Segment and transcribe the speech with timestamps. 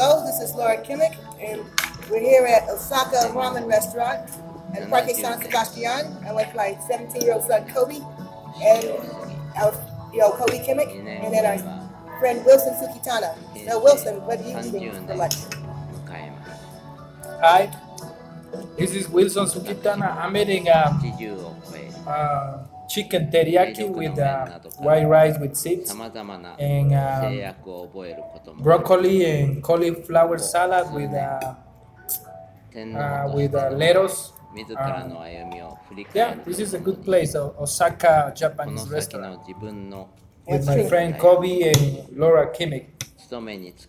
[0.00, 1.60] Hello, this is Laura Kimmick, and
[2.08, 4.30] we're here at Osaka Ramen Restaurant
[4.72, 6.16] at Parque San Sebastian.
[6.24, 7.98] I'm with my 17-year-old son Kobe,
[8.62, 8.84] and
[9.58, 9.74] our,
[10.12, 11.58] you know, Kobe Kimmick, and then our
[12.20, 13.34] friend Wilson Sukitana.
[13.66, 15.34] Now, Wilson, what do you eating for lunch?
[17.42, 17.68] Hi,
[18.76, 20.16] this is Wilson Sukitana.
[20.16, 20.94] I'm eating a,
[22.06, 22.58] uh,
[22.88, 24.46] chicken teriyaki with uh,
[24.78, 25.90] white rice with seeds
[26.58, 27.54] and um,
[28.58, 31.54] broccoli and cauliflower salad with uh,
[32.96, 34.32] uh, with uh, lettuce.
[34.76, 35.12] Um,
[36.14, 39.40] yeah, this is a good place, uh, Osaka Japanese restaurant,
[40.46, 42.86] with my friend Kobe and Laura Kimmick.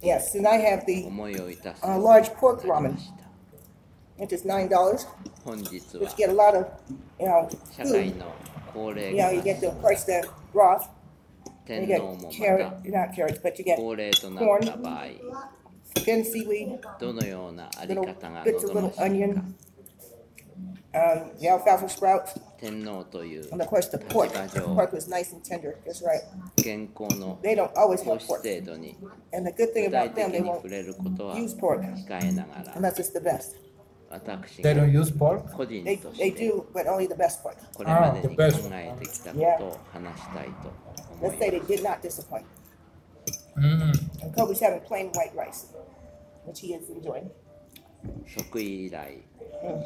[0.01, 1.05] Yes, and I have the
[1.83, 2.99] uh, large pork ramen,
[4.17, 5.05] which is nine dollars,
[5.93, 6.67] which get a lot of
[7.19, 7.49] you know
[7.83, 8.23] food.
[8.68, 10.88] の高齢 You know, 化 you get the first the broth,
[11.66, 15.04] 天 you 皇 get もま carrot, た not carrots, but you get 高齢となった場合
[15.94, 19.54] thin seaweed, どのようなあり little 方が bits of 望ま little しいか onion,
[20.92, 24.28] um, the alfalfa sprouts, 天皇という and of course the pork.
[24.32, 25.76] 立 The 場 pork 上 was nice and tender.
[25.86, 26.22] That's right.
[26.62, 28.96] 健康の They don't always 糖 have 質 pork, 制度に
[29.32, 32.56] and the good thing 具体 about 的 them, they に won't 触れることは use pork, 控えなが
[32.76, 33.56] and ら that's just the best.
[34.10, 35.52] 私 They が don't use pork.
[35.56, 37.56] 個人 They とし they て do, but only the best pork.
[37.76, 38.74] これまでに考 Ah, the best.
[38.74, 40.70] えてきたことを話したいと
[41.20, 42.44] 思 Let's い say ま they did not disappoint.
[43.56, 43.92] Mm.
[44.22, 45.66] And Kobe's having plain white rice,
[46.46, 47.30] which he is enjoying.
[48.26, 49.18] す即位以来
[49.64, 49.82] Mm.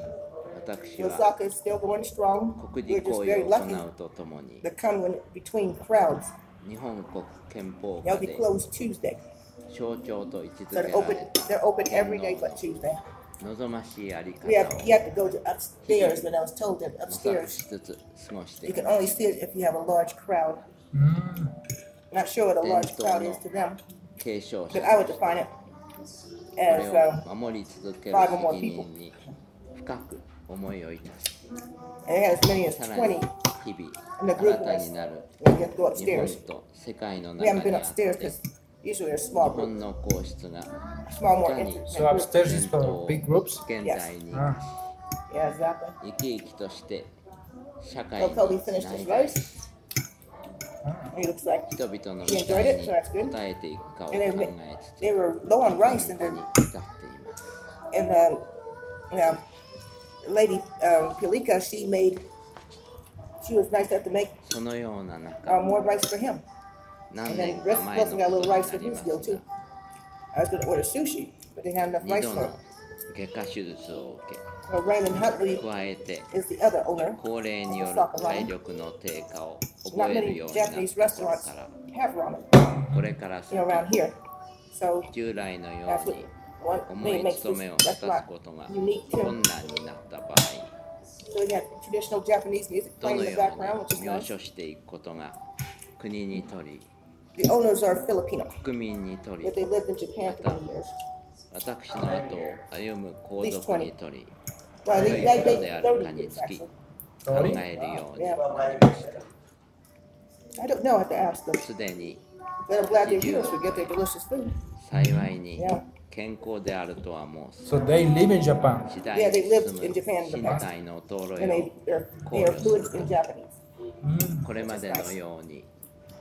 [0.66, 2.52] 私は Osaka is still going strong.
[2.72, 6.24] 国 We're 事 just 行 very 為を lucky 行うとともに to come when, between crowds.
[6.68, 9.16] 日本国憲法 They'll 下 be で closed Tuesday.
[9.70, 11.14] 象徴と位置 So づ they're けら open.
[11.14, 12.96] れ They're open every day but Tuesday.
[13.44, 16.92] 望ましいあり We have 方を you have to go to upstairs, and I was told that
[16.98, 17.98] 模索 upstairs しつつ
[18.28, 20.56] 過ごして you い can ます only see it if you have a large crowd.
[20.94, 21.48] Mm.
[22.12, 23.76] Not sure what a large crowd is to them,
[24.18, 26.02] 継承 but 者 I would define it こ
[26.56, 29.12] as れ uh, を守り続ける five or more 責任に
[29.76, 31.36] 深く思いをいたし
[32.08, 33.20] and it has as many as さらに 20.
[33.64, 33.90] 日々
[34.22, 35.12] in the 新 group た of us になる
[35.44, 36.46] when we get to go 日本 upstairs.
[36.46, 38.51] と世界の We 中 haven't に been あっ upstairs て because
[38.82, 40.60] usually they're 日 small 本 groups, の皇室が
[41.10, 41.72] small, more Tiny.
[41.72, 42.24] intimate So groups.
[42.24, 43.62] upstairs is 伝 for 統を big groups.
[43.64, 44.54] 現在に Ah.
[45.32, 45.92] Yeah, exactly.
[46.04, 47.04] 生き生きとして
[47.82, 49.68] 社会 So に Kobe finished his 内外 rice.
[51.16, 53.36] He looks like 人々の He 期 enjoyed 待 it, に so that's good.
[53.36, 57.44] 応えていくかを考 And they, えつつ they were low on rice, and に then 至っています
[57.98, 58.38] and uh,
[59.12, 59.36] yeah,
[60.28, 62.20] lady um, Pilika, she made.
[63.46, 66.40] She was nice enough to make そのような中 uh, more rice for him,
[67.13, 68.57] 何 and 年 then か rest 前の Wilson こ got a と little に rice
[68.57, 69.39] な for りま his す deal が too.
[70.35, 72.53] I was gonna order sushi, but they had enough 2 rice 度 for の it.
[73.15, 74.35] 外科手術を受
[74.71, 77.15] So Raymond Huntley け加えて is the other owner.
[77.21, 83.67] 高齢による体力の低下を Not 覚える many ようになっ Japanese たこと restaurants から have ramen, これから you 先 know,
[83.67, 84.11] around here.
[84.73, 86.25] So 従来のよ that's う what に
[86.63, 89.49] one 思 thing い makes 務めを this 果たす restaurant ことが unique 困 too.
[89.49, 90.33] 難になった場合
[91.33, 93.93] So we got traditional Japanese music ど playing の in よ the う background, which
[93.95, 94.21] is に描 nice.
[94.21, 95.33] 写していくことが
[95.99, 96.79] 国にとり
[97.35, 100.83] The owners are Filipino, 国民にとり but they lived in Japan for many years.
[101.53, 102.39] 私の後を
[102.71, 104.25] 歩む皇族にとり
[104.85, 106.59] Well, 良 they, い they, こと they, であるか they につき actually.
[106.59, 106.67] 考
[107.25, 107.57] Sorry?
[107.57, 108.57] えるように Yeah.
[108.57, 110.97] なりました I don't know.
[110.99, 111.57] I have to ask them.
[111.59, 112.17] すでに
[112.69, 114.49] But I'm glad they're here so we get their delicious food.
[114.91, 115.81] 幸いに Yeah.
[116.11, 118.87] 健康であるとはもう So they live in Japan.
[118.89, 120.59] 時 Yeah, 代 they に lived 進む in Japan in the 身 past.
[120.59, 123.45] 体の衰 And え they, を they're, they are fluent in Japanese.
[124.05, 124.45] Mm.
[124.45, 125.63] これまでのように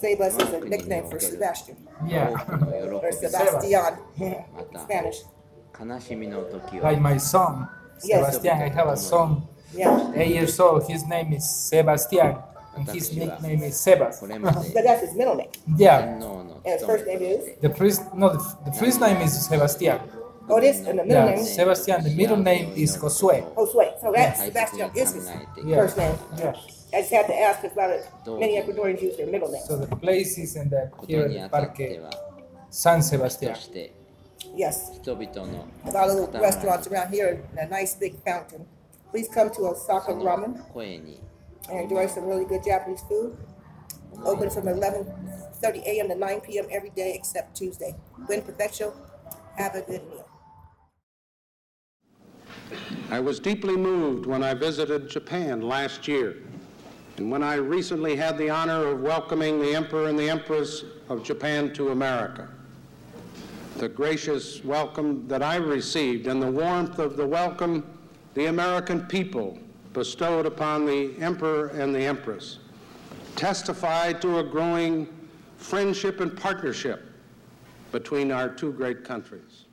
[0.00, 1.76] Sebas is a nickname for Sebastian.
[2.06, 2.30] Yeah.
[2.92, 3.96] or Sebastian
[4.84, 5.18] Spanish.
[6.82, 7.68] Like my son,
[7.98, 8.62] Sebastian.
[8.62, 9.42] I have a son,
[9.74, 10.12] yeah.
[10.14, 10.86] eight years old.
[10.88, 12.36] His name is Sebastian,
[12.76, 14.20] and his nickname is Sebas.
[14.74, 15.50] but that's his middle name.
[15.76, 16.16] Yeah.
[16.18, 16.60] No, no.
[16.64, 17.58] And his first name is.
[17.60, 19.98] The first no, the, the first name is Sebastian.
[20.49, 22.03] Oh, it is, and the middle Yeah, name is Sebastian.
[22.03, 23.43] The middle name is Josue.
[23.55, 23.93] Josue.
[24.01, 25.77] So that's 大切 Sebastian に is 考 his えてい Yeah.
[25.77, 26.17] く first name.
[26.37, 26.53] Yeah.
[26.93, 29.63] I just had to ask because a lot of, many Ecuadorians use their middle name.
[29.65, 32.09] So the place is in the こと here に at あ the たって Parque は
[32.69, 33.55] San そ Sebastian.
[33.55, 33.93] して
[34.55, 38.65] Yes, 人々の a lot of little restaurants around here and a nice big fountain.
[39.11, 41.21] Please come to Osaka その Ramen 声に
[41.69, 43.33] and enjoy some really good Japanese food.
[44.25, 46.09] Open from 11:30 a.m.
[46.09, 46.65] to 9 p.m.
[46.69, 47.95] every day except Tuesday.
[48.27, 48.93] Buen perfecto.
[49.55, 50.25] Have a good meal.
[53.10, 56.36] I was deeply moved when I visited Japan last year,
[57.16, 61.24] and when I recently had the honor of welcoming the Emperor and the Empress of
[61.24, 62.48] Japan to America.
[63.76, 67.84] The gracious welcome that I received and the warmth of the welcome
[68.34, 69.58] the American people
[69.92, 72.58] bestowed upon the Emperor and the Empress
[73.36, 75.08] testified to a growing
[75.56, 77.04] friendship and partnership
[77.92, 79.64] between our two great countries.